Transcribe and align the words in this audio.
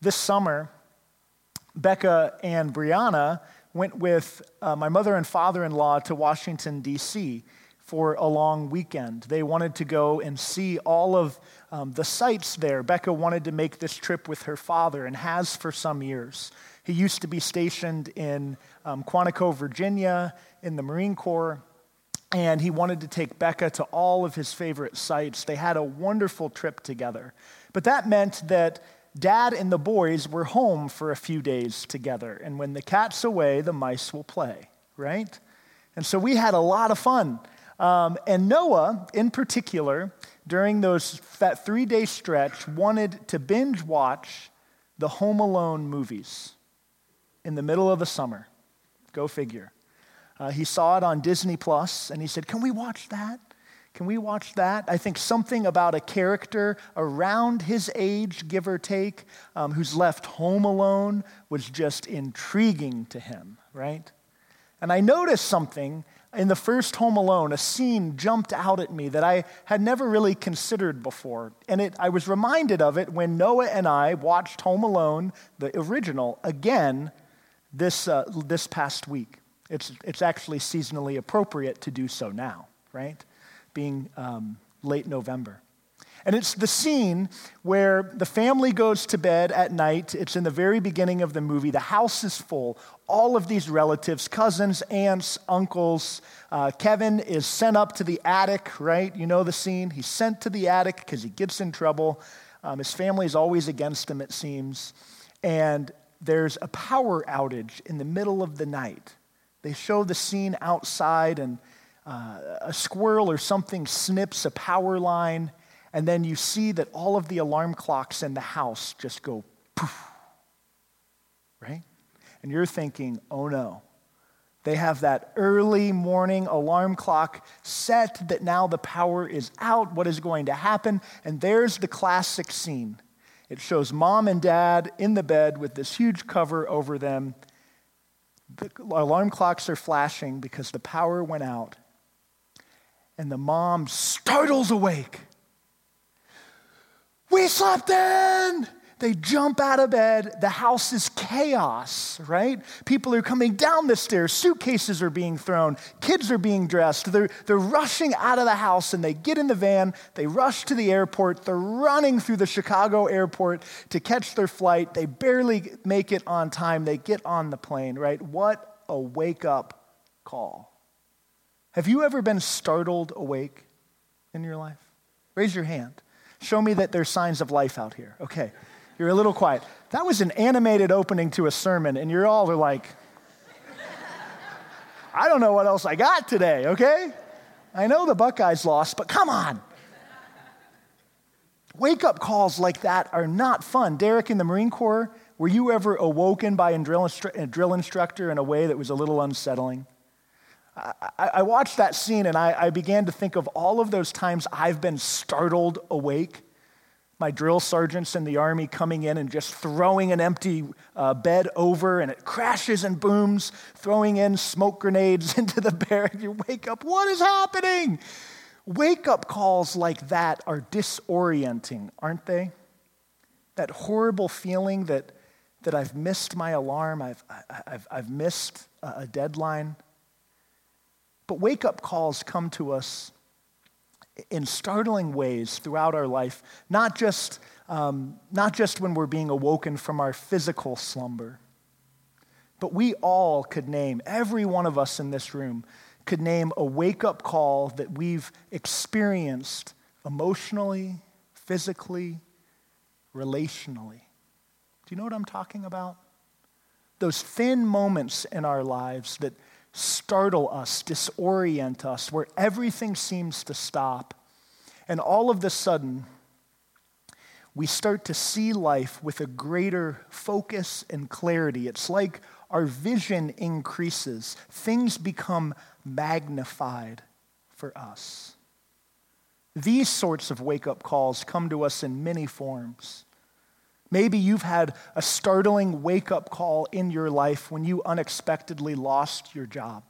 This 0.00 0.14
summer, 0.14 0.70
Becca 1.74 2.38
and 2.44 2.72
Brianna 2.72 3.40
went 3.74 3.96
with 3.96 4.42
uh, 4.62 4.76
my 4.76 4.88
mother 4.88 5.16
and 5.16 5.26
father 5.26 5.64
in 5.64 5.72
law 5.72 5.98
to 5.98 6.14
Washington, 6.14 6.82
D.C. 6.82 7.42
for 7.80 8.14
a 8.14 8.26
long 8.26 8.70
weekend. 8.70 9.24
They 9.24 9.42
wanted 9.42 9.74
to 9.74 9.84
go 9.84 10.20
and 10.20 10.38
see 10.38 10.78
all 10.78 11.16
of 11.16 11.40
um, 11.72 11.90
the 11.94 12.04
sights 12.04 12.54
there. 12.54 12.84
Becca 12.84 13.12
wanted 13.12 13.46
to 13.46 13.52
make 13.52 13.80
this 13.80 13.96
trip 13.96 14.28
with 14.28 14.44
her 14.44 14.56
father 14.56 15.04
and 15.04 15.16
has 15.16 15.56
for 15.56 15.72
some 15.72 16.00
years. 16.00 16.52
He 16.84 16.92
used 16.92 17.20
to 17.22 17.26
be 17.26 17.40
stationed 17.40 18.08
in 18.10 18.56
um, 18.84 19.02
Quantico, 19.02 19.52
Virginia, 19.52 20.32
in 20.62 20.76
the 20.76 20.82
Marine 20.84 21.16
Corps. 21.16 21.60
And 22.30 22.60
he 22.60 22.70
wanted 22.70 23.00
to 23.00 23.08
take 23.08 23.38
Becca 23.38 23.70
to 23.70 23.84
all 23.84 24.24
of 24.24 24.36
his 24.36 24.52
favorite 24.52 24.96
sites. 24.96 25.42
They 25.42 25.56
had 25.56 25.76
a 25.76 25.82
wonderful 25.82 26.50
trip 26.50 26.82
together. 26.82 27.32
But 27.72 27.84
that 27.84 28.08
meant 28.08 28.42
that 28.46 28.80
Dad 29.18 29.52
and 29.52 29.72
the 29.72 29.78
boys 29.78 30.28
were 30.28 30.44
home 30.44 30.88
for 30.88 31.10
a 31.10 31.16
few 31.16 31.42
days 31.42 31.86
together. 31.86 32.34
And 32.34 32.58
when 32.58 32.72
the 32.72 32.82
cat's 32.82 33.24
away, 33.24 33.60
the 33.60 33.72
mice 33.72 34.12
will 34.12 34.24
play, 34.24 34.68
right? 34.96 35.38
And 35.96 36.06
so 36.06 36.18
we 36.18 36.36
had 36.36 36.54
a 36.54 36.60
lot 36.60 36.90
of 36.90 36.98
fun. 36.98 37.40
Um, 37.78 38.16
and 38.26 38.48
Noah, 38.48 39.06
in 39.14 39.30
particular, 39.30 40.12
during 40.46 40.80
those, 40.80 41.20
that 41.38 41.64
three 41.64 41.86
day 41.86 42.04
stretch, 42.04 42.68
wanted 42.68 43.28
to 43.28 43.38
binge 43.38 43.82
watch 43.82 44.50
the 44.98 45.08
Home 45.08 45.40
Alone 45.40 45.88
movies 45.88 46.52
in 47.44 47.54
the 47.54 47.62
middle 47.62 47.90
of 47.90 47.98
the 47.98 48.06
summer. 48.06 48.48
Go 49.12 49.28
figure. 49.28 49.72
Uh, 50.38 50.50
he 50.50 50.64
saw 50.64 50.96
it 50.96 51.02
on 51.02 51.20
Disney 51.20 51.56
Plus 51.56 52.10
and 52.10 52.20
he 52.20 52.28
said, 52.28 52.46
Can 52.46 52.60
we 52.60 52.70
watch 52.70 53.08
that? 53.08 53.40
Can 53.98 54.06
we 54.06 54.16
watch 54.16 54.54
that? 54.54 54.84
I 54.86 54.96
think 54.96 55.18
something 55.18 55.66
about 55.66 55.96
a 55.96 55.98
character 55.98 56.76
around 56.96 57.62
his 57.62 57.90
age, 57.96 58.46
give 58.46 58.68
or 58.68 58.78
take, 58.78 59.24
um, 59.56 59.72
who's 59.72 59.92
left 59.92 60.24
home 60.24 60.64
alone 60.64 61.24
was 61.50 61.68
just 61.68 62.06
intriguing 62.06 63.06
to 63.06 63.18
him, 63.18 63.58
right? 63.72 64.08
And 64.80 64.92
I 64.92 65.00
noticed 65.00 65.46
something 65.46 66.04
in 66.32 66.46
the 66.46 66.54
first 66.54 66.94
Home 66.94 67.16
Alone, 67.16 67.52
a 67.52 67.56
scene 67.56 68.16
jumped 68.16 68.52
out 68.52 68.78
at 68.78 68.92
me 68.92 69.08
that 69.08 69.24
I 69.24 69.42
had 69.64 69.80
never 69.80 70.08
really 70.08 70.36
considered 70.36 71.02
before. 71.02 71.52
And 71.68 71.80
it, 71.80 71.96
I 71.98 72.10
was 72.10 72.28
reminded 72.28 72.80
of 72.80 72.98
it 72.98 73.08
when 73.08 73.36
Noah 73.36 73.66
and 73.66 73.88
I 73.88 74.14
watched 74.14 74.60
Home 74.60 74.84
Alone, 74.84 75.32
the 75.58 75.76
original, 75.76 76.38
again 76.44 77.10
this, 77.72 78.06
uh, 78.06 78.30
this 78.46 78.68
past 78.68 79.08
week. 79.08 79.38
It's, 79.68 79.90
it's 80.04 80.22
actually 80.22 80.60
seasonally 80.60 81.18
appropriate 81.18 81.80
to 81.80 81.90
do 81.90 82.06
so 82.06 82.30
now, 82.30 82.68
right? 82.92 83.24
Being 83.78 84.10
um, 84.16 84.56
late 84.82 85.06
November. 85.06 85.62
And 86.26 86.34
it's 86.34 86.54
the 86.54 86.66
scene 86.66 87.28
where 87.62 88.10
the 88.12 88.26
family 88.26 88.72
goes 88.72 89.06
to 89.06 89.18
bed 89.18 89.52
at 89.52 89.70
night. 89.70 90.16
It's 90.16 90.34
in 90.34 90.42
the 90.42 90.50
very 90.50 90.80
beginning 90.80 91.22
of 91.22 91.32
the 91.32 91.40
movie. 91.40 91.70
The 91.70 91.78
house 91.78 92.24
is 92.24 92.36
full. 92.36 92.76
All 93.06 93.36
of 93.36 93.46
these 93.46 93.70
relatives, 93.70 94.26
cousins, 94.26 94.82
aunts, 94.90 95.38
uncles. 95.48 96.22
Uh, 96.50 96.72
Kevin 96.76 97.20
is 97.20 97.46
sent 97.46 97.76
up 97.76 97.92
to 97.92 98.02
the 98.02 98.20
attic, 98.24 98.80
right? 98.80 99.14
You 99.14 99.28
know 99.28 99.44
the 99.44 99.52
scene. 99.52 99.90
He's 99.90 100.08
sent 100.08 100.40
to 100.40 100.50
the 100.50 100.66
attic 100.66 100.96
because 100.96 101.22
he 101.22 101.30
gets 101.30 101.60
in 101.60 101.70
trouble. 101.70 102.20
Um, 102.64 102.78
his 102.78 102.92
family 102.92 103.26
is 103.26 103.36
always 103.36 103.68
against 103.68 104.10
him, 104.10 104.20
it 104.20 104.32
seems. 104.32 104.92
And 105.44 105.92
there's 106.20 106.58
a 106.60 106.66
power 106.66 107.22
outage 107.28 107.80
in 107.86 107.98
the 107.98 108.04
middle 108.04 108.42
of 108.42 108.58
the 108.58 108.66
night. 108.66 109.14
They 109.62 109.72
show 109.72 110.02
the 110.02 110.16
scene 110.16 110.56
outside, 110.60 111.38
and 111.38 111.58
uh, 112.08 112.58
a 112.62 112.72
squirrel 112.72 113.30
or 113.30 113.36
something 113.36 113.86
snips 113.86 114.46
a 114.46 114.50
power 114.50 114.98
line, 114.98 115.52
and 115.92 116.08
then 116.08 116.24
you 116.24 116.36
see 116.36 116.72
that 116.72 116.88
all 116.92 117.16
of 117.16 117.28
the 117.28 117.36
alarm 117.36 117.74
clocks 117.74 118.22
in 118.22 118.32
the 118.32 118.40
house 118.40 118.94
just 118.94 119.22
go 119.22 119.44
poof, 119.76 120.10
right? 121.60 121.82
And 122.42 122.50
you're 122.50 122.66
thinking, 122.66 123.20
oh 123.30 123.48
no. 123.48 123.82
They 124.64 124.74
have 124.74 125.00
that 125.00 125.32
early 125.36 125.92
morning 125.92 126.46
alarm 126.46 126.94
clock 126.96 127.46
set 127.62 128.28
that 128.28 128.42
now 128.42 128.66
the 128.66 128.78
power 128.78 129.26
is 129.26 129.50
out. 129.60 129.94
What 129.94 130.06
is 130.06 130.20
going 130.20 130.46
to 130.46 130.54
happen? 130.54 131.00
And 131.24 131.40
there's 131.40 131.78
the 131.78 131.88
classic 131.88 132.50
scene. 132.50 133.00
It 133.48 133.60
shows 133.60 133.92
mom 133.92 134.28
and 134.28 134.42
dad 134.42 134.90
in 134.98 135.14
the 135.14 135.22
bed 135.22 135.58
with 135.58 135.74
this 135.74 135.96
huge 135.96 136.26
cover 136.26 136.68
over 136.68 136.98
them. 136.98 137.34
The 138.56 138.70
alarm 138.90 139.30
clocks 139.30 139.70
are 139.70 139.76
flashing 139.76 140.40
because 140.40 140.70
the 140.70 140.80
power 140.80 141.22
went 141.22 141.44
out 141.44 141.76
and 143.18 143.30
the 143.30 143.38
mom 143.38 143.88
startles 143.88 144.70
awake. 144.70 145.20
We 147.30 147.48
slept 147.48 147.90
in! 147.90 148.68
They 149.00 149.14
jump 149.14 149.60
out 149.60 149.78
of 149.78 149.90
bed. 149.90 150.40
The 150.40 150.48
house 150.48 150.92
is 150.92 151.08
chaos, 151.10 152.18
right? 152.20 152.60
People 152.84 153.14
are 153.14 153.22
coming 153.22 153.54
down 153.54 153.86
the 153.86 153.94
stairs. 153.94 154.32
Suitcases 154.32 155.02
are 155.02 155.10
being 155.10 155.38
thrown. 155.38 155.76
Kids 156.00 156.32
are 156.32 156.38
being 156.38 156.66
dressed. 156.66 157.12
They're, 157.12 157.28
they're 157.46 157.58
rushing 157.58 158.12
out 158.16 158.40
of 158.40 158.44
the 158.44 158.56
house 158.56 158.94
and 158.94 159.04
they 159.04 159.14
get 159.14 159.38
in 159.38 159.46
the 159.46 159.54
van. 159.54 159.94
They 160.14 160.26
rush 160.26 160.64
to 160.64 160.74
the 160.74 160.90
airport. 160.90 161.44
They're 161.44 161.56
running 161.56 162.18
through 162.18 162.38
the 162.38 162.46
Chicago 162.46 163.06
airport 163.06 163.62
to 163.90 164.00
catch 164.00 164.34
their 164.34 164.48
flight. 164.48 164.94
They 164.94 165.06
barely 165.06 165.72
make 165.84 166.10
it 166.10 166.24
on 166.26 166.50
time. 166.50 166.84
They 166.84 166.96
get 166.96 167.24
on 167.24 167.50
the 167.50 167.56
plane, 167.56 167.96
right? 167.96 168.20
What 168.20 168.82
a 168.88 168.98
wake 168.98 169.44
up 169.44 169.94
call. 170.24 170.77
Have 171.78 171.86
you 171.86 172.02
ever 172.02 172.22
been 172.22 172.40
startled 172.40 173.12
awake 173.14 173.62
in 174.34 174.42
your 174.42 174.56
life? 174.56 174.78
Raise 175.36 175.54
your 175.54 175.62
hand. 175.62 176.02
Show 176.42 176.60
me 176.60 176.74
that 176.74 176.90
there's 176.90 177.08
signs 177.08 177.40
of 177.40 177.52
life 177.52 177.78
out 177.78 177.94
here. 177.94 178.16
Okay, 178.20 178.50
you're 178.98 179.10
a 179.10 179.14
little 179.14 179.32
quiet. 179.32 179.62
That 179.90 180.04
was 180.04 180.20
an 180.20 180.32
animated 180.32 180.90
opening 180.90 181.30
to 181.30 181.46
a 181.46 181.52
sermon, 181.52 181.96
and 181.96 182.10
you're 182.10 182.26
all 182.26 182.50
are 182.50 182.56
like, 182.56 182.84
I 185.14 185.28
don't 185.28 185.40
know 185.40 185.52
what 185.52 185.68
else 185.68 185.86
I 185.86 185.94
got 185.94 186.26
today, 186.26 186.66
okay? 186.66 187.12
I 187.72 187.86
know 187.86 188.06
the 188.06 188.16
Buckeyes 188.16 188.64
lost, 188.64 188.96
but 188.96 189.06
come 189.06 189.28
on. 189.28 189.62
Wake 191.76 192.02
up 192.02 192.18
calls 192.18 192.58
like 192.58 192.80
that 192.80 193.08
are 193.12 193.28
not 193.28 193.62
fun. 193.62 193.96
Derek 193.96 194.30
in 194.30 194.38
the 194.38 194.42
Marine 194.42 194.70
Corps, 194.70 195.14
were 195.38 195.46
you 195.46 195.70
ever 195.70 195.94
awoken 195.94 196.56
by 196.56 196.72
a 196.72 196.78
drill, 196.80 197.02
instru- 197.02 197.40
a 197.40 197.46
drill 197.46 197.72
instructor 197.72 198.32
in 198.32 198.38
a 198.38 198.42
way 198.42 198.66
that 198.66 198.76
was 198.76 198.90
a 198.90 198.96
little 198.96 199.22
unsettling? 199.22 199.86
I, 201.18 201.30
I 201.34 201.42
watched 201.42 201.76
that 201.76 201.94
scene 201.94 202.26
and 202.26 202.36
I, 202.36 202.54
I 202.58 202.70
began 202.70 203.06
to 203.06 203.12
think 203.12 203.36
of 203.36 203.46
all 203.48 203.80
of 203.80 203.90
those 203.90 204.12
times 204.12 204.46
I've 204.52 204.80
been 204.80 204.98
startled 204.98 205.78
awake 205.90 206.42
my 207.18 207.30
drill 207.32 207.58
sergeants 207.58 208.14
in 208.14 208.24
the 208.24 208.36
army 208.36 208.66
coming 208.66 209.02
in 209.02 209.16
and 209.16 209.30
just 209.30 209.52
throwing 209.54 210.12
an 210.12 210.20
empty 210.20 210.64
uh, 210.94 211.14
bed 211.14 211.48
over 211.56 212.00
and 212.00 212.10
it 212.10 212.24
crashes 212.24 212.84
and 212.84 213.00
booms, 213.00 213.50
throwing 213.74 214.16
in 214.16 214.36
smoke 214.36 214.80
grenades 214.80 215.36
into 215.38 215.60
the 215.60 215.72
barrack. 215.72 216.14
You 216.20 216.36
wake 216.46 216.68
up, 216.68 216.84
what 216.84 217.08
is 217.08 217.18
happening? 217.18 217.98
Wake 218.66 219.08
up 219.08 219.26
calls 219.26 219.74
like 219.74 220.08
that 220.08 220.42
are 220.46 220.60
disorienting, 220.60 221.90
aren't 221.98 222.26
they? 222.26 222.52
That 223.56 223.70
horrible 223.70 224.28
feeling 224.28 224.84
that, 224.84 225.10
that 225.62 225.74
I've 225.74 225.96
missed 225.96 226.36
my 226.36 226.50
alarm, 226.50 227.02
I've, 227.02 227.24
I've, 227.66 227.88
I've 227.90 228.10
missed 228.10 228.68
a 228.82 229.06
deadline. 229.06 229.74
But 231.28 231.38
wake 231.38 231.64
up 231.64 231.82
calls 231.82 232.24
come 232.24 232.50
to 232.50 232.72
us 232.72 233.12
in 234.30 234.46
startling 234.46 235.12
ways 235.12 235.58
throughout 235.58 235.94
our 235.94 236.08
life, 236.08 236.42
not 236.68 236.96
just, 236.96 237.38
um, 237.68 238.18
not 238.32 238.52
just 238.52 238.80
when 238.80 238.94
we're 238.94 239.06
being 239.06 239.30
awoken 239.30 239.76
from 239.76 240.00
our 240.00 240.12
physical 240.12 240.74
slumber, 240.74 241.38
but 242.58 242.72
we 242.72 242.94
all 242.94 243.44
could 243.44 243.68
name, 243.68 244.02
every 244.04 244.44
one 244.44 244.66
of 244.66 244.76
us 244.76 244.98
in 244.98 245.12
this 245.12 245.34
room 245.34 245.64
could 246.04 246.20
name 246.20 246.50
a 246.56 246.64
wake 246.64 247.04
up 247.04 247.22
call 247.22 247.68
that 247.68 247.96
we've 247.96 248.32
experienced 248.50 249.74
emotionally, 250.04 250.96
physically, 251.34 252.18
relationally. 253.14 254.00
Do 254.86 254.90
you 254.90 254.96
know 254.96 255.04
what 255.04 255.12
I'm 255.12 255.26
talking 255.26 255.64
about? 255.64 255.98
Those 256.98 257.22
thin 257.22 257.66
moments 257.66 258.24
in 258.24 258.44
our 258.44 258.64
lives 258.64 259.18
that 259.18 259.34
startle 259.78 260.48
us, 260.50 260.82
disorient 260.82 261.84
us, 261.84 262.10
where 262.12 262.26
everything 262.36 262.94
seems 262.94 263.44
to 263.44 263.54
stop. 263.54 264.14
And 264.88 265.00
all 265.00 265.30
of 265.30 265.44
a 265.44 265.50
sudden, 265.50 266.06
we 267.54 267.66
start 267.66 268.04
to 268.06 268.14
see 268.14 268.52
life 268.52 269.02
with 269.02 269.20
a 269.20 269.26
greater 269.26 270.04
focus 270.10 270.84
and 270.90 271.08
clarity. 271.08 271.68
It's 271.68 271.90
like 271.90 272.20
our 272.50 272.66
vision 272.66 273.30
increases, 273.36 274.36
things 274.50 274.96
become 274.96 275.54
magnified 275.84 277.02
for 277.50 277.76
us. 277.76 278.36
These 279.54 279.88
sorts 279.88 280.30
of 280.30 280.40
wake 280.40 280.66
up 280.66 280.82
calls 280.82 281.24
come 281.24 281.48
to 281.50 281.64
us 281.64 281.82
in 281.82 282.04
many 282.04 282.26
forms. 282.26 283.04
Maybe 283.90 284.18
you've 284.18 284.42
had 284.42 284.74
a 284.94 285.02
startling 285.02 285.82
wake 285.82 286.12
up 286.12 286.30
call 286.30 286.66
in 286.72 286.90
your 286.90 287.10
life 287.10 287.50
when 287.50 287.64
you 287.64 287.82
unexpectedly 287.84 288.74
lost 288.74 289.34
your 289.34 289.46
job. 289.46 289.82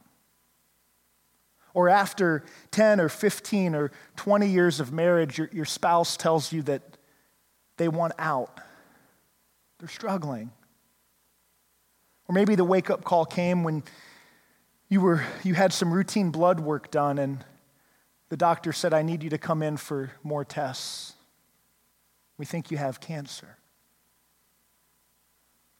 Or 1.73 1.89
after 1.89 2.43
10 2.71 2.99
or 2.99 3.09
15 3.09 3.75
or 3.75 3.91
20 4.15 4.47
years 4.47 4.79
of 4.79 4.91
marriage, 4.91 5.37
your, 5.37 5.49
your 5.51 5.65
spouse 5.65 6.17
tells 6.17 6.51
you 6.51 6.61
that 6.63 6.81
they 7.77 7.87
want 7.87 8.13
out. 8.17 8.59
They're 9.79 9.89
struggling. 9.89 10.51
Or 12.27 12.33
maybe 12.33 12.55
the 12.55 12.63
wake 12.63 12.89
up 12.89 13.03
call 13.03 13.25
came 13.25 13.63
when 13.63 13.83
you, 14.87 15.01
were, 15.01 15.23
you 15.43 15.53
had 15.53 15.71
some 15.73 15.93
routine 15.93 16.31
blood 16.31 16.59
work 16.59 16.89
done 16.89 17.17
and 17.17 17.43
the 18.29 18.37
doctor 18.37 18.71
said, 18.71 18.93
I 18.93 19.01
need 19.01 19.23
you 19.23 19.29
to 19.31 19.37
come 19.37 19.63
in 19.63 19.77
for 19.77 20.11
more 20.23 20.45
tests. 20.45 21.13
We 22.37 22.45
think 22.45 22.71
you 22.71 22.77
have 22.77 22.99
cancer. 22.99 23.58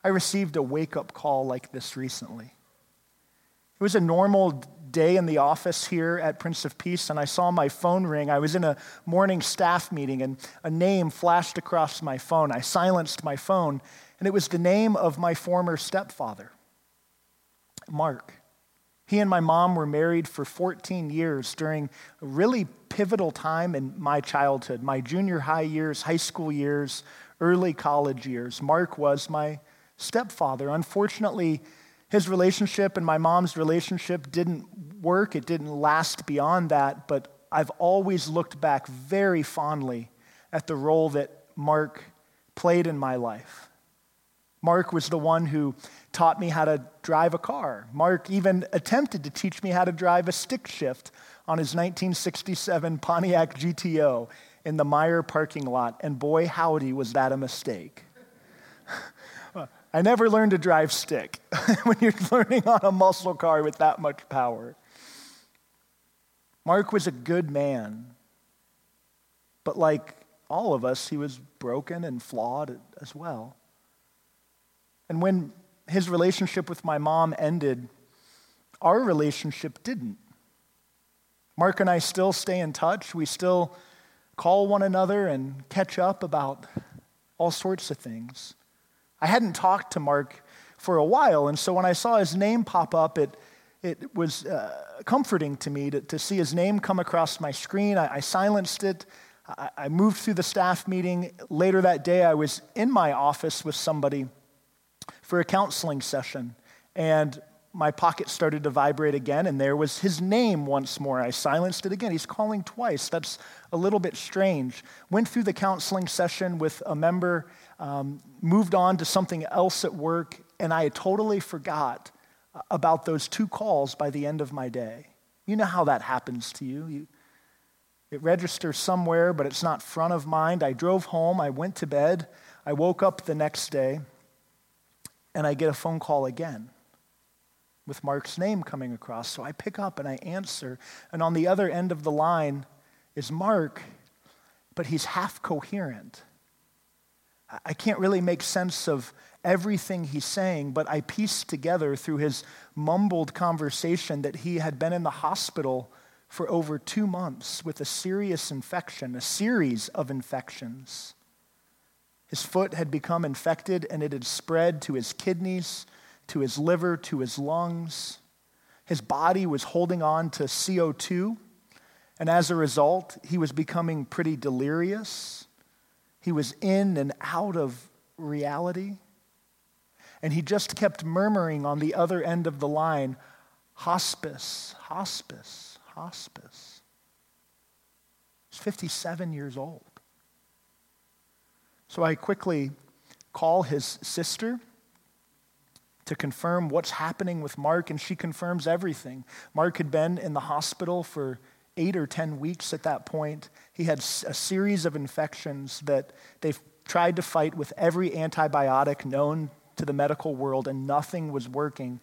I 0.03 0.09
received 0.09 0.55
a 0.55 0.61
wake 0.61 0.95
up 0.95 1.13
call 1.13 1.45
like 1.45 1.71
this 1.71 1.97
recently. 1.97 2.45
It 2.45 3.83
was 3.83 3.95
a 3.95 4.01
normal 4.01 4.63
day 4.91 5.17
in 5.17 5.25
the 5.25 5.37
office 5.37 5.87
here 5.87 6.19
at 6.21 6.39
Prince 6.39 6.65
of 6.65 6.77
Peace, 6.77 7.09
and 7.09 7.19
I 7.19 7.25
saw 7.25 7.51
my 7.51 7.69
phone 7.69 8.05
ring. 8.05 8.29
I 8.29 8.39
was 8.39 8.55
in 8.55 8.63
a 8.63 8.77
morning 9.05 9.41
staff 9.41 9.91
meeting, 9.91 10.21
and 10.21 10.37
a 10.63 10.69
name 10.69 11.09
flashed 11.09 11.57
across 11.57 12.01
my 12.01 12.17
phone. 12.17 12.51
I 12.51 12.61
silenced 12.61 13.23
my 13.23 13.35
phone, 13.35 13.81
and 14.19 14.27
it 14.27 14.31
was 14.31 14.47
the 14.47 14.57
name 14.57 14.95
of 14.95 15.17
my 15.17 15.33
former 15.33 15.77
stepfather, 15.77 16.51
Mark. 17.89 18.33
He 19.05 19.19
and 19.19 19.29
my 19.29 19.39
mom 19.39 19.75
were 19.75 19.87
married 19.87 20.27
for 20.27 20.45
14 20.45 21.09
years 21.09 21.55
during 21.55 21.89
a 22.21 22.25
really 22.25 22.67
pivotal 22.89 23.31
time 23.31 23.75
in 23.75 23.93
my 23.97 24.21
childhood, 24.21 24.83
my 24.83 25.01
junior 25.01 25.39
high 25.39 25.61
years, 25.61 26.03
high 26.03 26.17
school 26.17 26.51
years, 26.51 27.03
early 27.41 27.73
college 27.73 28.27
years. 28.27 28.61
Mark 28.61 28.97
was 28.97 29.29
my 29.29 29.59
stepfather. 29.99 30.69
Unfortunately, 30.69 31.61
his 32.09 32.27
relationship 32.27 32.97
and 32.97 33.05
my 33.05 33.17
mom's 33.17 33.55
relationship 33.55 34.31
didn't 34.31 34.65
work. 35.01 35.35
It 35.35 35.45
didn't 35.45 35.69
last 35.69 36.25
beyond 36.25 36.69
that, 36.69 37.07
but 37.07 37.27
I've 37.51 37.69
always 37.71 38.27
looked 38.27 38.59
back 38.59 38.87
very 38.87 39.43
fondly 39.43 40.09
at 40.51 40.67
the 40.67 40.75
role 40.75 41.09
that 41.09 41.45
Mark 41.55 42.03
played 42.55 42.87
in 42.87 42.97
my 42.97 43.15
life. 43.15 43.69
Mark 44.61 44.91
was 44.91 45.07
the 45.09 45.17
one 45.17 45.45
who 45.45 45.73
taught 46.11 46.39
me 46.39 46.49
how 46.49 46.65
to 46.65 46.83
drive 47.01 47.33
a 47.33 47.37
car. 47.37 47.87
Mark 47.93 48.29
even 48.29 48.65
attempted 48.73 49.23
to 49.23 49.29
teach 49.29 49.63
me 49.63 49.69
how 49.69 49.85
to 49.85 49.91
drive 49.91 50.27
a 50.27 50.31
stick 50.31 50.67
shift 50.67 51.11
on 51.47 51.57
his 51.57 51.69
1967 51.69 52.97
Pontiac 52.97 53.57
GTO 53.57 54.27
in 54.65 54.77
the 54.77 54.83
Meijer 54.83 55.25
parking 55.25 55.65
lot, 55.65 56.01
and 56.03 56.19
boy, 56.19 56.47
howdy, 56.47 56.91
was 56.91 57.13
that 57.13 57.31
a 57.31 57.37
mistake. 57.37 58.03
I 59.93 60.01
never 60.01 60.29
learned 60.29 60.51
to 60.51 60.57
drive 60.57 60.91
stick 60.91 61.39
when 61.83 61.97
you're 61.99 62.13
learning 62.31 62.67
on 62.67 62.79
a 62.83 62.91
muscle 62.91 63.33
car 63.33 63.63
with 63.63 63.77
that 63.77 63.99
much 63.99 64.27
power. 64.29 64.75
Mark 66.65 66.93
was 66.93 67.07
a 67.07 67.11
good 67.11 67.49
man, 67.49 68.13
but 69.63 69.77
like 69.77 70.15
all 70.49 70.73
of 70.73 70.85
us, 70.85 71.07
he 71.07 71.17
was 71.17 71.39
broken 71.57 72.03
and 72.03 72.21
flawed 72.21 72.79
as 73.01 73.15
well. 73.15 73.55
And 75.09 75.21
when 75.21 75.51
his 75.87 76.09
relationship 76.09 76.69
with 76.69 76.85
my 76.85 76.99
mom 76.99 77.33
ended, 77.39 77.89
our 78.81 78.99
relationship 78.99 79.83
didn't. 79.83 80.17
Mark 81.57 81.79
and 81.79 81.89
I 81.89 81.99
still 81.99 82.31
stay 82.31 82.59
in 82.59 82.73
touch. 82.73 83.15
We 83.15 83.25
still 83.25 83.75
call 84.37 84.67
one 84.67 84.83
another 84.83 85.27
and 85.27 85.67
catch 85.69 85.97
up 85.97 86.23
about 86.23 86.65
all 87.37 87.51
sorts 87.51 87.89
of 87.89 87.97
things. 87.97 88.53
I 89.21 89.27
hadn't 89.27 89.53
talked 89.53 89.93
to 89.93 89.99
Mark 89.99 90.43
for 90.77 90.97
a 90.97 91.03
while, 91.03 91.47
and 91.47 91.59
so 91.59 91.73
when 91.73 91.85
I 91.85 91.93
saw 91.93 92.17
his 92.17 92.35
name 92.35 92.63
pop 92.63 92.95
up, 92.95 93.17
it, 93.17 93.35
it 93.83 94.15
was 94.15 94.45
uh, 94.45 95.01
comforting 95.05 95.57
to 95.57 95.69
me 95.69 95.89
to, 95.89 96.01
to 96.01 96.19
see 96.19 96.37
his 96.37 96.53
name 96.53 96.79
come 96.79 96.99
across 96.99 97.39
my 97.39 97.51
screen. 97.51 97.97
I, 97.97 98.15
I 98.15 98.19
silenced 98.19 98.83
it. 98.83 99.05
I, 99.47 99.69
I 99.77 99.89
moved 99.89 100.17
through 100.17 100.35
the 100.35 100.43
staff 100.43 100.87
meeting. 100.87 101.31
Later 101.49 101.81
that 101.81 102.03
day, 102.03 102.23
I 102.23 102.33
was 102.33 102.61
in 102.75 102.91
my 102.91 103.11
office 103.11 103.65
with 103.65 103.75
somebody 103.75 104.27
for 105.21 105.39
a 105.39 105.45
counseling 105.45 106.01
session, 106.01 106.55
and 106.95 107.41
my 107.73 107.91
pocket 107.91 108.29
started 108.29 108.63
to 108.63 108.69
vibrate 108.69 109.13
again, 109.13 109.45
and 109.45 109.61
there 109.61 109.75
was 109.75 109.99
his 109.99 110.19
name 110.19 110.65
once 110.65 110.99
more. 110.99 111.21
I 111.21 111.29
silenced 111.29 111.85
it 111.85 111.91
again. 111.91 112.11
He's 112.11 112.25
calling 112.25 112.63
twice. 112.63 113.09
That's 113.09 113.37
a 113.71 113.77
little 113.77 113.99
bit 113.99 114.15
strange. 114.15 114.83
Went 115.11 115.27
through 115.27 115.43
the 115.43 115.53
counseling 115.53 116.07
session 116.07 116.57
with 116.57 116.81
a 116.85 116.95
member, 116.95 117.45
um, 117.79 118.21
moved 118.41 118.73
on 118.73 118.97
to 118.97 119.05
something 119.05 119.45
else 119.45 119.85
at 119.85 119.93
work, 119.93 120.41
and 120.59 120.73
I 120.73 120.89
totally 120.89 121.39
forgot 121.39 122.11
about 122.71 123.05
those 123.05 123.27
two 123.27 123.47
calls 123.47 123.93
by 123.93 124.09
the 124.09 124.25
end 124.25 124.41
of 124.41 124.51
my 124.51 124.67
day. 124.69 125.07
You 125.45 125.55
know 125.55 125.65
how 125.65 125.83
that 125.85 126.01
happens 126.01 126.51
to 126.53 126.65
you. 126.65 126.87
you 126.87 127.07
it 128.11 128.23
registers 128.23 128.79
somewhere, 128.79 129.33
but 129.33 129.45
it's 129.45 129.61
not 129.61 129.83
front 129.83 130.13
of 130.13 130.25
mind. 130.25 130.63
I 130.63 130.73
drove 130.73 131.05
home, 131.05 131.39
I 131.39 131.51
went 131.51 131.75
to 131.75 131.87
bed, 131.87 132.27
I 132.65 132.73
woke 132.73 133.03
up 133.03 133.25
the 133.25 133.35
next 133.35 133.69
day, 133.69 133.99
and 135.35 135.45
I 135.45 135.53
get 135.53 135.69
a 135.69 135.73
phone 135.73 135.99
call 135.99 136.25
again 136.25 136.71
with 137.89 138.03
Mark's 138.03 138.37
name 138.37 138.63
coming 138.63 138.93
across. 138.93 139.27
So 139.27 139.43
I 139.43 139.51
pick 139.51 139.77
up 139.77 139.99
and 139.99 140.07
I 140.07 140.15
answer. 140.21 140.79
And 141.11 141.21
on 141.21 141.33
the 141.33 141.47
other 141.47 141.69
end 141.69 141.91
of 141.91 142.03
the 142.03 142.11
line 142.11 142.65
is 143.15 143.31
Mark, 143.31 143.81
but 144.75 144.85
he's 144.85 145.03
half 145.03 145.41
coherent. 145.41 146.23
I 147.65 147.73
can't 147.73 147.99
really 147.99 148.21
make 148.21 148.43
sense 148.43 148.87
of 148.87 149.11
everything 149.43 150.03
he's 150.05 150.25
saying, 150.25 150.71
but 150.71 150.89
I 150.89 151.01
pieced 151.01 151.49
together 151.49 151.95
through 151.95 152.17
his 152.17 152.43
mumbled 152.75 153.33
conversation 153.33 154.21
that 154.21 154.37
he 154.37 154.59
had 154.59 154.77
been 154.77 154.93
in 154.93 155.03
the 155.03 155.09
hospital 155.09 155.91
for 156.27 156.49
over 156.49 156.77
two 156.77 157.07
months 157.07 157.65
with 157.65 157.81
a 157.81 157.85
serious 157.85 158.51
infection, 158.51 159.15
a 159.15 159.21
series 159.21 159.87
of 159.89 160.11
infections. 160.11 161.15
His 162.27 162.43
foot 162.43 162.75
had 162.75 162.91
become 162.91 163.25
infected 163.25 163.87
and 163.89 164.03
it 164.03 164.13
had 164.13 164.25
spread 164.25 164.81
to 164.83 164.93
his 164.93 165.13
kidneys, 165.13 165.87
to 166.29 166.39
his 166.39 166.57
liver, 166.57 166.97
to 166.97 167.19
his 167.19 167.37
lungs. 167.37 168.19
His 168.85 169.01
body 169.01 169.45
was 169.45 169.63
holding 169.63 170.01
on 170.01 170.29
to 170.31 170.43
CO2, 170.43 171.37
and 172.19 172.29
as 172.29 172.49
a 172.49 172.55
result, 172.55 173.17
he 173.27 173.37
was 173.37 173.51
becoming 173.51 174.05
pretty 174.05 174.35
delirious. 174.35 175.47
He 176.19 176.31
was 176.31 176.53
in 176.61 176.97
and 176.97 177.13
out 177.21 177.55
of 177.55 177.89
reality. 178.17 178.97
And 180.21 180.33
he 180.33 180.41
just 180.41 180.75
kept 180.75 181.05
murmuring 181.05 181.65
on 181.65 181.79
the 181.79 181.95
other 181.95 182.21
end 182.21 182.45
of 182.45 182.59
the 182.59 182.67
line 182.67 183.15
hospice, 183.73 184.75
hospice, 184.77 185.77
hospice. 185.95 186.81
He's 188.49 188.59
57 188.59 189.31
years 189.31 189.55
old. 189.55 189.85
So 191.87 192.03
I 192.03 192.15
quickly 192.15 192.71
call 193.31 193.63
his 193.63 193.97
sister 194.01 194.59
to 196.09 196.15
confirm 196.15 196.69
what's 196.69 196.89
happening 196.89 197.39
with 197.39 197.55
Mark, 197.55 197.91
and 197.91 198.01
she 198.01 198.15
confirms 198.15 198.65
everything. 198.65 199.23
Mark 199.53 199.77
had 199.77 199.91
been 199.91 200.17
in 200.17 200.33
the 200.33 200.39
hospital 200.39 201.03
for 201.03 201.39
eight 201.77 201.95
or 201.95 202.07
10 202.07 202.39
weeks 202.39 202.73
at 202.73 202.81
that 202.81 203.05
point. 203.05 203.49
He 203.71 203.83
had 203.83 203.99
a 203.99 204.33
series 204.33 204.87
of 204.87 204.95
infections 204.95 205.81
that 205.81 206.11
they've 206.41 206.59
tried 206.85 207.15
to 207.17 207.21
fight 207.21 207.53
with 207.53 207.71
every 207.77 208.09
antibiotic 208.09 209.05
known 209.05 209.51
to 209.75 209.85
the 209.85 209.93
medical 209.93 210.35
world, 210.35 210.67
and 210.67 210.87
nothing 210.87 211.31
was 211.31 211.47
working. 211.47 211.99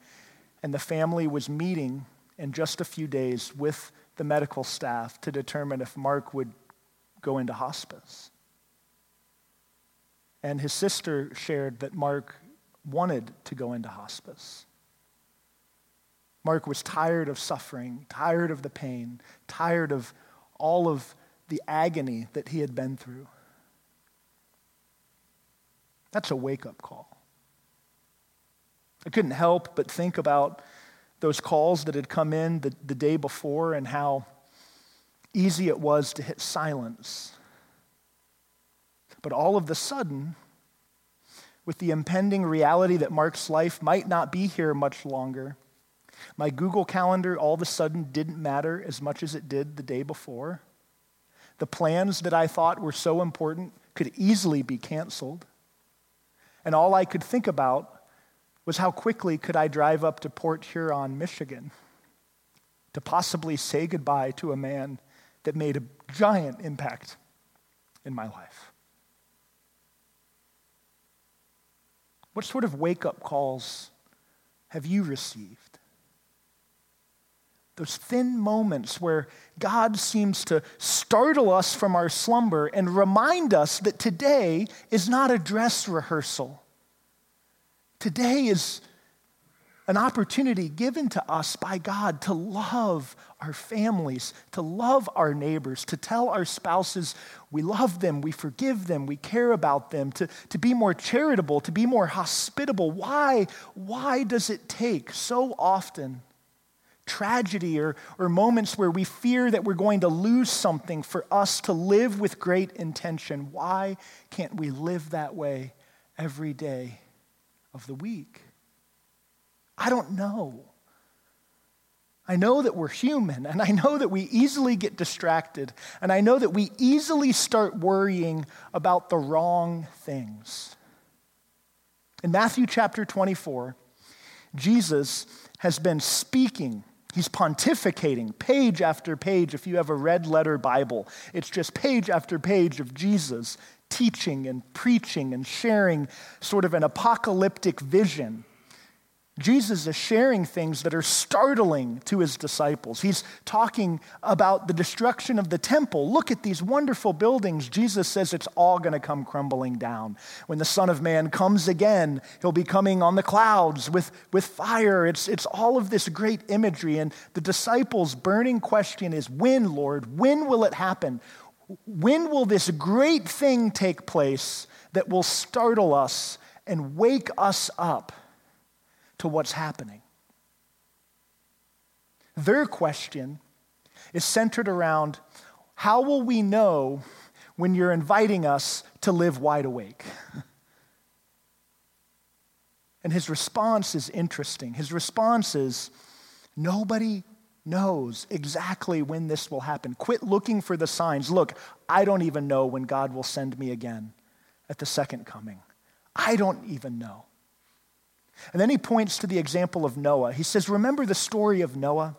And 0.62 0.72
the 0.72 0.78
family 0.78 1.26
was 1.26 1.48
meeting 1.48 2.06
in 2.38 2.52
just 2.52 2.80
a 2.80 2.84
few 2.84 3.08
days 3.08 3.56
with 3.56 3.90
the 4.18 4.24
medical 4.24 4.62
staff 4.62 5.20
to 5.22 5.32
determine 5.32 5.80
if 5.80 5.96
Mark 5.96 6.32
would 6.32 6.52
go 7.22 7.38
into 7.38 7.54
hospice. 7.54 8.30
And 10.44 10.60
his 10.60 10.72
sister 10.72 11.34
shared 11.34 11.80
that 11.80 11.92
Mark 11.92 12.36
wanted 12.86 13.32
to 13.44 13.54
go 13.54 13.72
into 13.72 13.88
hospice. 13.88 14.66
Mark 16.44 16.66
was 16.66 16.82
tired 16.82 17.28
of 17.28 17.38
suffering, 17.38 18.06
tired 18.08 18.50
of 18.50 18.62
the 18.62 18.70
pain, 18.70 19.20
tired 19.48 19.90
of 19.90 20.14
all 20.58 20.88
of 20.88 21.14
the 21.48 21.60
agony 21.66 22.28
that 22.32 22.50
he 22.50 22.60
had 22.60 22.74
been 22.74 22.96
through. 22.96 23.26
That's 26.12 26.30
a 26.30 26.36
wake 26.36 26.64
up 26.64 26.80
call. 26.80 27.16
I 29.04 29.10
couldn't 29.10 29.32
help 29.32 29.76
but 29.76 29.90
think 29.90 30.18
about 30.18 30.62
those 31.20 31.40
calls 31.40 31.84
that 31.84 31.94
had 31.94 32.08
come 32.08 32.32
in 32.32 32.60
the, 32.60 32.72
the 32.84 32.94
day 32.94 33.16
before 33.16 33.74
and 33.74 33.86
how 33.88 34.26
easy 35.34 35.68
it 35.68 35.78
was 35.78 36.12
to 36.14 36.22
hit 36.22 36.40
silence 36.40 37.32
But 39.22 39.32
all 39.32 39.56
of 39.56 39.66
the 39.66 39.74
sudden, 39.74 40.36
with 41.66 41.78
the 41.78 41.90
impending 41.90 42.44
reality 42.44 42.96
that 42.96 43.12
Mark's 43.12 43.50
life 43.50 43.82
might 43.82 44.08
not 44.08 44.32
be 44.32 44.46
here 44.46 44.72
much 44.72 45.04
longer, 45.04 45.56
my 46.36 46.48
Google 46.48 46.84
Calendar 46.84 47.38
all 47.38 47.54
of 47.54 47.62
a 47.62 47.66
sudden 47.66 48.04
didn't 48.04 48.40
matter 48.40 48.82
as 48.86 49.02
much 49.02 49.22
as 49.22 49.34
it 49.34 49.48
did 49.48 49.76
the 49.76 49.82
day 49.82 50.02
before. 50.02 50.62
The 51.58 51.66
plans 51.66 52.20
that 52.20 52.32
I 52.32 52.46
thought 52.46 52.80
were 52.80 52.92
so 52.92 53.20
important 53.20 53.74
could 53.94 54.12
easily 54.16 54.62
be 54.62 54.78
canceled. 54.78 55.46
And 56.64 56.74
all 56.74 56.94
I 56.94 57.04
could 57.04 57.22
think 57.22 57.46
about 57.46 58.02
was 58.64 58.78
how 58.78 58.90
quickly 58.90 59.38
could 59.38 59.56
I 59.56 59.68
drive 59.68 60.04
up 60.04 60.20
to 60.20 60.30
Port 60.30 60.64
Huron, 60.64 61.18
Michigan, 61.18 61.70
to 62.92 63.00
possibly 63.00 63.56
say 63.56 63.86
goodbye 63.86 64.32
to 64.32 64.52
a 64.52 64.56
man 64.56 64.98
that 65.44 65.54
made 65.54 65.76
a 65.76 65.82
giant 66.12 66.60
impact 66.60 67.16
in 68.04 68.14
my 68.14 68.26
life. 68.26 68.72
What 72.36 72.44
sort 72.44 72.64
of 72.64 72.74
wake 72.74 73.06
up 73.06 73.20
calls 73.20 73.88
have 74.68 74.84
you 74.84 75.04
received? 75.04 75.78
Those 77.76 77.96
thin 77.96 78.38
moments 78.38 79.00
where 79.00 79.28
God 79.58 79.98
seems 79.98 80.44
to 80.44 80.62
startle 80.76 81.50
us 81.50 81.74
from 81.74 81.96
our 81.96 82.10
slumber 82.10 82.66
and 82.66 82.94
remind 82.94 83.54
us 83.54 83.78
that 83.78 83.98
today 83.98 84.66
is 84.90 85.08
not 85.08 85.30
a 85.30 85.38
dress 85.38 85.88
rehearsal. 85.88 86.62
Today 88.00 88.48
is 88.48 88.82
an 89.88 89.96
opportunity 89.96 90.68
given 90.68 91.08
to 91.10 91.30
us 91.30 91.56
by 91.56 91.78
God 91.78 92.20
to 92.22 92.32
love 92.32 93.14
our 93.40 93.52
families, 93.52 94.34
to 94.52 94.62
love 94.62 95.08
our 95.14 95.32
neighbors, 95.32 95.84
to 95.86 95.96
tell 95.96 96.28
our 96.28 96.44
spouses 96.44 97.14
we 97.50 97.62
love 97.62 98.00
them, 98.00 98.20
we 98.20 98.32
forgive 98.32 98.86
them, 98.86 99.06
we 99.06 99.16
care 99.16 99.52
about 99.52 99.90
them, 99.90 100.10
to, 100.12 100.28
to 100.48 100.58
be 100.58 100.74
more 100.74 100.94
charitable, 100.94 101.60
to 101.60 101.72
be 101.72 101.86
more 101.86 102.06
hospitable. 102.06 102.90
Why? 102.90 103.46
Why 103.74 104.24
does 104.24 104.50
it 104.50 104.68
take 104.68 105.12
so 105.12 105.54
often 105.58 106.22
tragedy 107.06 107.78
or, 107.78 107.94
or 108.18 108.28
moments 108.28 108.76
where 108.76 108.90
we 108.90 109.04
fear 109.04 109.50
that 109.50 109.64
we're 109.64 109.74
going 109.74 110.00
to 110.00 110.08
lose 110.08 110.50
something 110.50 111.02
for 111.02 111.24
us 111.30 111.60
to 111.62 111.72
live 111.72 112.20
with 112.20 112.38
great 112.38 112.72
intention. 112.72 113.52
Why 113.52 113.96
can't 114.30 114.56
we 114.56 114.70
live 114.70 115.10
that 115.10 115.34
way 115.34 115.72
every 116.18 116.52
day 116.52 116.98
of 117.72 117.86
the 117.86 117.94
week? 117.94 118.42
I 119.78 119.90
don't 119.90 120.12
know. 120.12 120.64
I 122.28 122.36
know 122.36 122.62
that 122.62 122.74
we're 122.74 122.88
human, 122.88 123.46
and 123.46 123.62
I 123.62 123.68
know 123.68 123.98
that 123.98 124.08
we 124.08 124.22
easily 124.22 124.74
get 124.74 124.96
distracted, 124.96 125.72
and 126.00 126.12
I 126.12 126.20
know 126.20 126.38
that 126.38 126.50
we 126.50 126.72
easily 126.78 127.32
start 127.32 127.76
worrying 127.76 128.46
about 128.74 129.10
the 129.10 129.16
wrong 129.16 129.86
things. 129.98 130.74
In 132.24 132.32
Matthew 132.32 132.66
chapter 132.66 133.04
24, 133.04 133.76
Jesus 134.56 135.26
has 135.58 135.78
been 135.78 136.00
speaking 136.00 136.82
He's 137.16 137.28
pontificating 137.30 138.38
page 138.38 138.82
after 138.82 139.16
page. 139.16 139.54
If 139.54 139.66
you 139.66 139.76
have 139.76 139.88
a 139.88 139.94
red 139.94 140.26
letter 140.26 140.58
Bible, 140.58 141.08
it's 141.32 141.48
just 141.48 141.72
page 141.72 142.10
after 142.10 142.38
page 142.38 142.78
of 142.78 142.92
Jesus 142.92 143.56
teaching 143.88 144.46
and 144.46 144.62
preaching 144.74 145.32
and 145.32 145.46
sharing 145.46 146.08
sort 146.40 146.66
of 146.66 146.74
an 146.74 146.82
apocalyptic 146.82 147.80
vision 147.80 148.44
Jesus 149.38 149.86
is 149.86 149.94
sharing 149.94 150.46
things 150.46 150.82
that 150.82 150.94
are 150.94 151.02
startling 151.02 152.00
to 152.06 152.20
his 152.20 152.38
disciples. 152.38 153.02
He's 153.02 153.22
talking 153.44 154.00
about 154.22 154.66
the 154.66 154.72
destruction 154.72 155.38
of 155.38 155.50
the 155.50 155.58
temple. 155.58 156.10
Look 156.10 156.30
at 156.30 156.42
these 156.42 156.62
wonderful 156.62 157.12
buildings. 157.12 157.68
Jesus 157.68 158.08
says 158.08 158.32
it's 158.32 158.48
all 158.54 158.78
going 158.78 158.94
to 158.94 159.00
come 159.00 159.26
crumbling 159.26 159.76
down. 159.76 160.16
When 160.46 160.58
the 160.58 160.64
Son 160.64 160.88
of 160.88 161.02
Man 161.02 161.28
comes 161.28 161.68
again, 161.68 162.22
he'll 162.40 162.50
be 162.50 162.64
coming 162.64 163.02
on 163.02 163.14
the 163.14 163.22
clouds 163.22 163.90
with, 163.90 164.10
with 164.32 164.46
fire. 164.46 165.06
It's, 165.06 165.28
it's 165.28 165.44
all 165.44 165.76
of 165.76 165.90
this 165.90 166.08
great 166.08 166.40
imagery. 166.48 166.98
And 166.98 167.12
the 167.34 167.42
disciples' 167.42 168.14
burning 168.14 168.60
question 168.60 169.12
is 169.12 169.28
when, 169.28 169.74
Lord? 169.74 170.18
When 170.18 170.46
will 170.46 170.64
it 170.64 170.72
happen? 170.72 171.20
When 171.84 172.30
will 172.30 172.46
this 172.46 172.70
great 172.70 173.28
thing 173.28 173.70
take 173.70 174.06
place 174.06 174.66
that 174.94 175.10
will 175.10 175.22
startle 175.22 175.92
us 175.92 176.38
and 176.66 176.96
wake 176.96 177.28
us 177.36 177.70
up? 177.76 178.12
To 179.18 179.28
what's 179.28 179.52
happening. 179.52 180.02
Their 182.36 182.66
question 182.66 183.40
is 184.12 184.24
centered 184.24 184.68
around 184.68 185.20
how 185.74 186.02
will 186.02 186.22
we 186.22 186.42
know 186.42 187.02
when 187.56 187.74
you're 187.74 187.92
inviting 187.92 188.44
us 188.44 188.82
to 189.02 189.12
live 189.12 189.38
wide 189.38 189.64
awake? 189.64 190.04
And 193.06 193.12
his 193.12 193.30
response 193.30 193.94
is 193.94 194.10
interesting. 194.10 194.74
His 194.74 194.92
response 194.92 195.54
is 195.54 195.92
nobody 196.56 197.22
knows 197.64 198.26
exactly 198.30 199.00
when 199.00 199.28
this 199.28 199.48
will 199.48 199.60
happen. 199.60 199.94
Quit 199.94 200.24
looking 200.24 200.60
for 200.60 200.76
the 200.76 200.88
signs. 200.88 201.30
Look, 201.30 201.56
I 201.88 202.04
don't 202.04 202.22
even 202.22 202.48
know 202.48 202.66
when 202.66 202.82
God 202.82 203.14
will 203.14 203.22
send 203.22 203.60
me 203.60 203.70
again 203.70 204.12
at 204.68 204.78
the 204.78 204.86
second 204.86 205.24
coming. 205.24 205.60
I 206.16 206.34
don't 206.34 206.64
even 206.68 206.98
know. 206.98 207.26
And 208.52 208.60
then 208.60 208.70
he 208.70 208.78
points 208.78 209.18
to 209.18 209.26
the 209.26 209.38
example 209.38 209.84
of 209.84 209.96
Noah. 209.96 210.32
He 210.32 210.42
says, 210.42 210.68
Remember 210.68 211.06
the 211.06 211.14
story 211.14 211.60
of 211.60 211.76
Noah? 211.76 212.16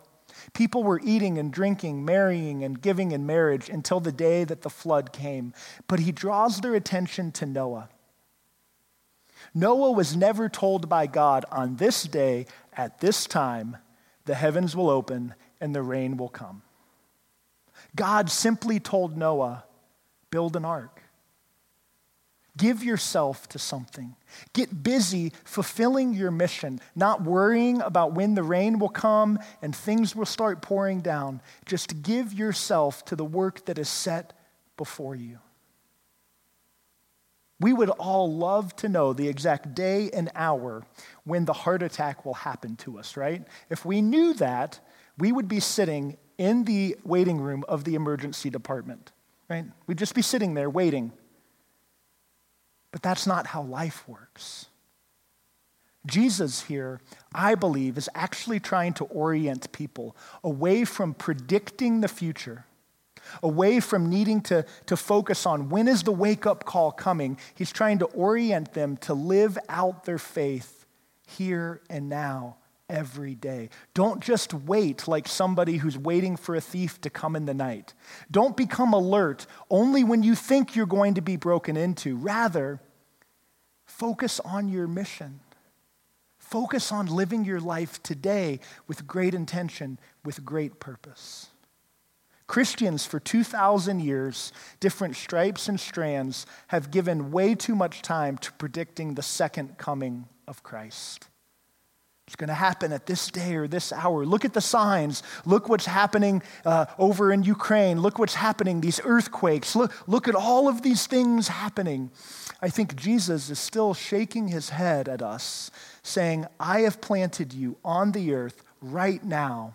People 0.52 0.84
were 0.84 1.00
eating 1.02 1.38
and 1.38 1.52
drinking, 1.52 2.04
marrying 2.04 2.64
and 2.64 2.80
giving 2.80 3.12
in 3.12 3.26
marriage 3.26 3.68
until 3.68 4.00
the 4.00 4.12
day 4.12 4.44
that 4.44 4.62
the 4.62 4.70
flood 4.70 5.12
came. 5.12 5.52
But 5.86 6.00
he 6.00 6.12
draws 6.12 6.60
their 6.60 6.74
attention 6.74 7.32
to 7.32 7.46
Noah. 7.46 7.88
Noah 9.54 9.92
was 9.92 10.16
never 10.16 10.48
told 10.48 10.88
by 10.88 11.06
God, 11.06 11.44
on 11.50 11.76
this 11.76 12.02
day, 12.02 12.46
at 12.72 13.00
this 13.00 13.26
time, 13.26 13.76
the 14.24 14.34
heavens 14.34 14.76
will 14.76 14.90
open 14.90 15.34
and 15.60 15.74
the 15.74 15.82
rain 15.82 16.16
will 16.16 16.28
come. 16.28 16.62
God 17.96 18.30
simply 18.30 18.78
told 18.80 19.16
Noah, 19.16 19.64
build 20.30 20.56
an 20.56 20.64
ark. 20.64 21.02
Give 22.58 22.82
yourself 22.82 23.48
to 23.50 23.58
something. 23.58 24.16
Get 24.52 24.82
busy 24.82 25.32
fulfilling 25.44 26.12
your 26.12 26.32
mission, 26.32 26.80
not 26.96 27.22
worrying 27.22 27.80
about 27.80 28.12
when 28.12 28.34
the 28.34 28.42
rain 28.42 28.80
will 28.80 28.88
come 28.88 29.38
and 29.62 29.74
things 29.74 30.14
will 30.14 30.26
start 30.26 30.60
pouring 30.60 31.00
down. 31.00 31.40
Just 31.64 32.02
give 32.02 32.32
yourself 32.34 33.04
to 33.06 33.16
the 33.16 33.24
work 33.24 33.64
that 33.66 33.78
is 33.78 33.88
set 33.88 34.32
before 34.76 35.14
you. 35.14 35.38
We 37.60 37.72
would 37.72 37.90
all 37.90 38.32
love 38.32 38.74
to 38.76 38.88
know 38.88 39.12
the 39.12 39.28
exact 39.28 39.74
day 39.74 40.10
and 40.10 40.30
hour 40.34 40.84
when 41.24 41.44
the 41.44 41.52
heart 41.52 41.82
attack 41.82 42.24
will 42.24 42.34
happen 42.34 42.76
to 42.76 42.98
us, 42.98 43.16
right? 43.16 43.46
If 43.70 43.84
we 43.84 44.02
knew 44.02 44.34
that, 44.34 44.80
we 45.16 45.32
would 45.32 45.48
be 45.48 45.60
sitting 45.60 46.16
in 46.38 46.64
the 46.64 46.96
waiting 47.04 47.40
room 47.40 47.64
of 47.68 47.84
the 47.84 47.94
emergency 47.94 48.50
department, 48.50 49.12
right? 49.48 49.64
We'd 49.86 49.98
just 49.98 50.14
be 50.14 50.22
sitting 50.22 50.54
there 50.54 50.70
waiting 50.70 51.12
but 52.92 53.02
that's 53.02 53.26
not 53.26 53.48
how 53.48 53.62
life 53.62 54.08
works. 54.08 54.66
Jesus 56.06 56.62
here, 56.62 57.00
I 57.34 57.54
believe, 57.54 57.98
is 57.98 58.08
actually 58.14 58.60
trying 58.60 58.94
to 58.94 59.04
orient 59.04 59.70
people 59.72 60.16
away 60.42 60.84
from 60.84 61.12
predicting 61.12 62.00
the 62.00 62.08
future, 62.08 62.64
away 63.42 63.80
from 63.80 64.08
needing 64.08 64.40
to, 64.42 64.64
to 64.86 64.96
focus 64.96 65.44
on 65.44 65.68
when 65.68 65.86
is 65.86 66.04
the 66.04 66.12
wake 66.12 66.46
up 66.46 66.64
call 66.64 66.92
coming. 66.92 67.38
He's 67.54 67.72
trying 67.72 67.98
to 67.98 68.06
orient 68.06 68.72
them 68.72 68.96
to 68.98 69.12
live 69.12 69.58
out 69.68 70.04
their 70.04 70.18
faith 70.18 70.86
here 71.26 71.82
and 71.90 72.08
now 72.08 72.56
every 72.88 73.34
day. 73.34 73.68
Don't 73.94 74.20
just 74.20 74.54
wait 74.54 75.06
like 75.06 75.28
somebody 75.28 75.76
who's 75.76 75.98
waiting 75.98 76.36
for 76.36 76.54
a 76.54 76.60
thief 76.60 77.00
to 77.02 77.10
come 77.10 77.36
in 77.36 77.46
the 77.46 77.54
night. 77.54 77.94
Don't 78.30 78.56
become 78.56 78.92
alert 78.92 79.46
only 79.70 80.04
when 80.04 80.22
you 80.22 80.34
think 80.34 80.74
you're 80.74 80.86
going 80.86 81.14
to 81.14 81.20
be 81.20 81.36
broken 81.36 81.76
into. 81.76 82.16
Rather, 82.16 82.80
focus 83.84 84.40
on 84.40 84.68
your 84.68 84.86
mission. 84.86 85.40
Focus 86.38 86.90
on 86.90 87.06
living 87.06 87.44
your 87.44 87.60
life 87.60 88.02
today 88.02 88.60
with 88.86 89.06
great 89.06 89.34
intention, 89.34 89.98
with 90.24 90.44
great 90.44 90.80
purpose. 90.80 91.48
Christians 92.46 93.04
for 93.04 93.20
2,000 93.20 94.00
years, 94.00 94.52
different 94.80 95.14
stripes 95.14 95.68
and 95.68 95.78
strands, 95.78 96.46
have 96.68 96.90
given 96.90 97.30
way 97.30 97.54
too 97.54 97.74
much 97.74 98.00
time 98.00 98.38
to 98.38 98.52
predicting 98.54 99.14
the 99.14 99.22
second 99.22 99.76
coming 99.76 100.26
of 100.46 100.62
Christ. 100.62 101.28
Going 102.38 102.48
to 102.48 102.54
happen 102.54 102.92
at 102.92 103.06
this 103.06 103.30
day 103.32 103.56
or 103.56 103.66
this 103.66 103.92
hour. 103.92 104.24
Look 104.24 104.44
at 104.44 104.52
the 104.52 104.60
signs. 104.60 105.24
Look 105.44 105.68
what's 105.68 105.86
happening 105.86 106.40
uh, 106.64 106.86
over 106.96 107.32
in 107.32 107.42
Ukraine. 107.42 108.00
Look 108.00 108.20
what's 108.20 108.36
happening, 108.36 108.80
these 108.80 109.00
earthquakes. 109.04 109.74
Look, 109.74 109.92
look 110.06 110.28
at 110.28 110.36
all 110.36 110.68
of 110.68 110.82
these 110.82 111.08
things 111.08 111.48
happening. 111.48 112.12
I 112.62 112.68
think 112.68 112.94
Jesus 112.94 113.50
is 113.50 113.58
still 113.58 113.92
shaking 113.92 114.46
his 114.48 114.70
head 114.70 115.08
at 115.08 115.20
us, 115.20 115.72
saying, 116.04 116.46
I 116.60 116.82
have 116.82 117.00
planted 117.00 117.52
you 117.52 117.76
on 117.84 118.12
the 118.12 118.32
earth 118.32 118.62
right 118.80 119.24
now. 119.24 119.74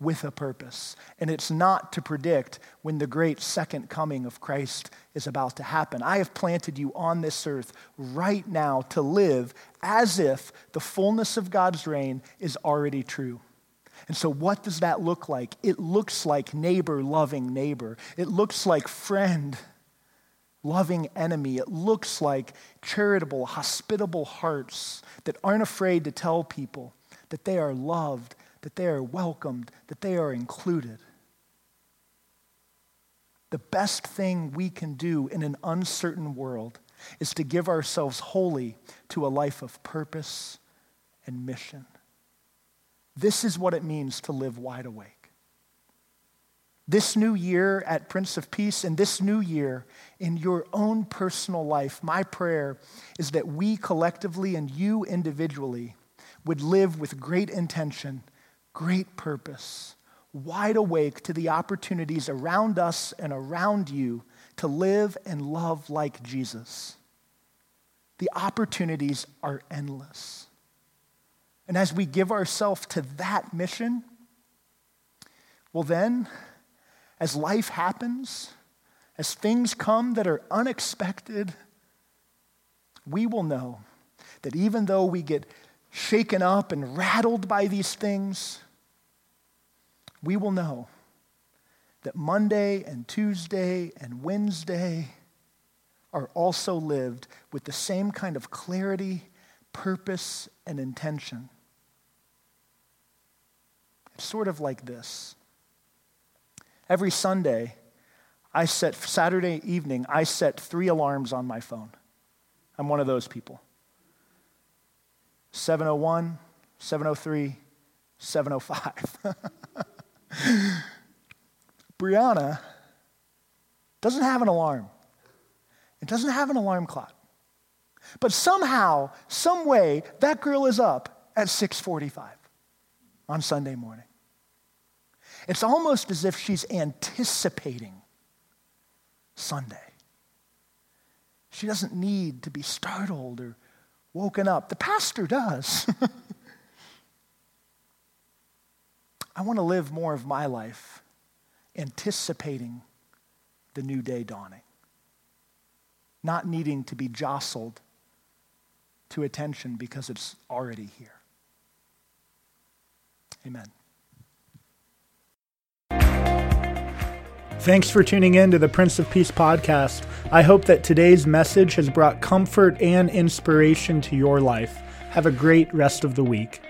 With 0.00 0.22
a 0.24 0.30
purpose. 0.30 0.94
And 1.18 1.30
it's 1.30 1.50
not 1.50 1.92
to 1.92 2.02
predict 2.02 2.60
when 2.82 2.98
the 2.98 3.06
great 3.06 3.40
second 3.40 3.88
coming 3.88 4.26
of 4.26 4.40
Christ 4.40 4.90
is 5.14 5.26
about 5.26 5.56
to 5.56 5.62
happen. 5.62 6.02
I 6.02 6.18
have 6.18 6.34
planted 6.34 6.78
you 6.78 6.92
on 6.94 7.20
this 7.20 7.46
earth 7.46 7.72
right 7.96 8.46
now 8.46 8.82
to 8.90 9.02
live 9.02 9.54
as 9.82 10.18
if 10.18 10.52
the 10.72 10.80
fullness 10.80 11.36
of 11.36 11.50
God's 11.50 11.86
reign 11.86 12.22
is 12.38 12.56
already 12.64 13.02
true. 13.02 13.40
And 14.06 14.16
so, 14.16 14.30
what 14.30 14.62
does 14.62 14.80
that 14.80 15.00
look 15.00 15.28
like? 15.28 15.56
It 15.62 15.80
looks 15.80 16.24
like 16.24 16.54
neighbor 16.54 17.02
loving 17.02 17.52
neighbor, 17.52 17.96
it 18.16 18.28
looks 18.28 18.64
like 18.64 18.86
friend 18.86 19.58
loving 20.62 21.08
enemy. 21.16 21.56
It 21.56 21.68
looks 21.68 22.20
like 22.20 22.52
charitable, 22.82 23.46
hospitable 23.46 24.24
hearts 24.24 25.02
that 25.24 25.36
aren't 25.42 25.62
afraid 25.62 26.04
to 26.04 26.12
tell 26.12 26.44
people 26.44 26.94
that 27.30 27.44
they 27.44 27.58
are 27.58 27.74
loved 27.74 28.34
that 28.62 28.76
they 28.76 28.86
are 28.86 29.02
welcomed, 29.02 29.70
that 29.88 30.00
they 30.00 30.16
are 30.16 30.32
included. 30.32 30.98
The 33.50 33.58
best 33.58 34.06
thing 34.06 34.52
we 34.52 34.68
can 34.68 34.94
do 34.94 35.28
in 35.28 35.42
an 35.42 35.56
uncertain 35.64 36.34
world 36.34 36.80
is 37.20 37.32
to 37.34 37.44
give 37.44 37.68
ourselves 37.68 38.20
wholly 38.20 38.76
to 39.10 39.26
a 39.26 39.28
life 39.28 39.62
of 39.62 39.82
purpose 39.82 40.58
and 41.26 41.46
mission. 41.46 41.86
This 43.16 43.44
is 43.44 43.58
what 43.58 43.74
it 43.74 43.84
means 43.84 44.20
to 44.22 44.32
live 44.32 44.58
wide 44.58 44.86
awake. 44.86 45.30
This 46.86 47.16
new 47.16 47.34
year 47.34 47.82
at 47.86 48.08
Prince 48.08 48.38
of 48.38 48.50
Peace 48.50 48.82
and 48.82 48.96
this 48.96 49.20
new 49.20 49.40
year 49.40 49.84
in 50.18 50.38
your 50.38 50.64
own 50.72 51.04
personal 51.04 51.66
life, 51.66 52.02
my 52.02 52.22
prayer 52.22 52.78
is 53.18 53.32
that 53.32 53.46
we 53.46 53.76
collectively 53.76 54.56
and 54.56 54.70
you 54.70 55.04
individually 55.04 55.96
would 56.46 56.62
live 56.62 56.98
with 56.98 57.20
great 57.20 57.50
intention 57.50 58.22
great 58.78 59.16
purpose, 59.16 59.96
wide 60.32 60.76
awake 60.76 61.20
to 61.20 61.32
the 61.32 61.48
opportunities 61.48 62.28
around 62.28 62.78
us 62.78 63.12
and 63.18 63.32
around 63.32 63.90
you 63.90 64.22
to 64.54 64.68
live 64.68 65.18
and 65.26 65.42
love 65.42 65.90
like 65.90 66.22
Jesus. 66.22 66.94
The 68.18 68.30
opportunities 68.36 69.26
are 69.42 69.62
endless. 69.68 70.46
And 71.66 71.76
as 71.76 71.92
we 71.92 72.06
give 72.06 72.30
ourselves 72.30 72.86
to 72.90 73.02
that 73.16 73.52
mission, 73.52 74.04
well, 75.72 75.82
then, 75.82 76.28
as 77.18 77.34
life 77.34 77.70
happens, 77.70 78.52
as 79.18 79.34
things 79.34 79.74
come 79.74 80.14
that 80.14 80.28
are 80.28 80.42
unexpected, 80.52 81.52
we 83.04 83.26
will 83.26 83.42
know 83.42 83.80
that 84.42 84.54
even 84.54 84.84
though 84.84 85.04
we 85.04 85.22
get 85.22 85.46
shaken 85.90 86.42
up 86.42 86.70
and 86.70 86.96
rattled 86.96 87.48
by 87.48 87.66
these 87.66 87.96
things, 87.96 88.60
we 90.22 90.36
will 90.36 90.50
know 90.50 90.88
that 92.02 92.16
Monday 92.16 92.84
and 92.84 93.06
Tuesday 93.06 93.92
and 94.00 94.22
Wednesday 94.22 95.08
are 96.12 96.30
also 96.34 96.74
lived 96.74 97.26
with 97.52 97.64
the 97.64 97.72
same 97.72 98.10
kind 98.10 98.36
of 98.36 98.50
clarity, 98.50 99.24
purpose, 99.72 100.48
and 100.66 100.80
intention. 100.80 101.48
It's 104.14 104.24
sort 104.24 104.48
of 104.48 104.60
like 104.60 104.84
this. 104.86 105.34
Every 106.88 107.10
Sunday, 107.10 107.74
I 108.54 108.64
set, 108.64 108.94
Saturday 108.94 109.60
evening, 109.64 110.06
I 110.08 110.24
set 110.24 110.58
three 110.58 110.88
alarms 110.88 111.32
on 111.32 111.46
my 111.46 111.60
phone. 111.60 111.90
I'm 112.78 112.88
one 112.88 113.00
of 113.00 113.06
those 113.06 113.28
people 113.28 113.60
701, 115.52 116.38
703, 116.78 117.56
705. 118.18 119.86
Brianna 121.98 122.60
doesn't 124.00 124.22
have 124.22 124.42
an 124.42 124.48
alarm. 124.48 124.88
It 126.00 126.08
doesn't 126.08 126.30
have 126.30 126.50
an 126.50 126.56
alarm 126.56 126.86
clock. 126.86 127.12
But 128.20 128.32
somehow, 128.32 129.10
some 129.26 129.66
way, 129.66 130.02
that 130.20 130.40
girl 130.40 130.66
is 130.66 130.80
up 130.80 131.30
at 131.36 131.48
6:45 131.48 132.22
on 133.28 133.42
Sunday 133.42 133.74
morning. 133.74 134.04
It's 135.46 135.62
almost 135.62 136.10
as 136.10 136.24
if 136.24 136.38
she's 136.38 136.64
anticipating 136.70 138.02
Sunday. 139.34 139.76
She 141.50 141.66
doesn't 141.66 141.94
need 141.94 142.42
to 142.44 142.50
be 142.50 142.62
startled 142.62 143.40
or 143.40 143.56
woken 144.12 144.46
up. 144.46 144.68
The 144.68 144.76
pastor 144.76 145.26
does. 145.26 145.86
I 149.38 149.42
want 149.42 149.58
to 149.58 149.62
live 149.62 149.92
more 149.92 150.14
of 150.14 150.26
my 150.26 150.46
life 150.46 151.00
anticipating 151.76 152.82
the 153.74 153.82
new 153.82 154.02
day 154.02 154.24
dawning, 154.24 154.62
not 156.24 156.44
needing 156.44 156.82
to 156.82 156.96
be 156.96 157.06
jostled 157.06 157.80
to 159.10 159.22
attention 159.22 159.76
because 159.76 160.10
it's 160.10 160.34
already 160.50 160.88
here. 160.98 161.20
Amen. 163.46 163.70
Thanks 167.60 167.88
for 167.88 168.02
tuning 168.02 168.34
in 168.34 168.50
to 168.50 168.58
the 168.58 168.68
Prince 168.68 168.98
of 168.98 169.08
Peace 169.08 169.30
podcast. 169.30 170.04
I 170.32 170.42
hope 170.42 170.64
that 170.64 170.82
today's 170.82 171.28
message 171.28 171.76
has 171.76 171.88
brought 171.88 172.20
comfort 172.20 172.76
and 172.82 173.08
inspiration 173.08 174.00
to 174.00 174.16
your 174.16 174.40
life. 174.40 174.78
Have 175.10 175.26
a 175.26 175.30
great 175.30 175.72
rest 175.72 176.02
of 176.02 176.16
the 176.16 176.24
week. 176.24 176.60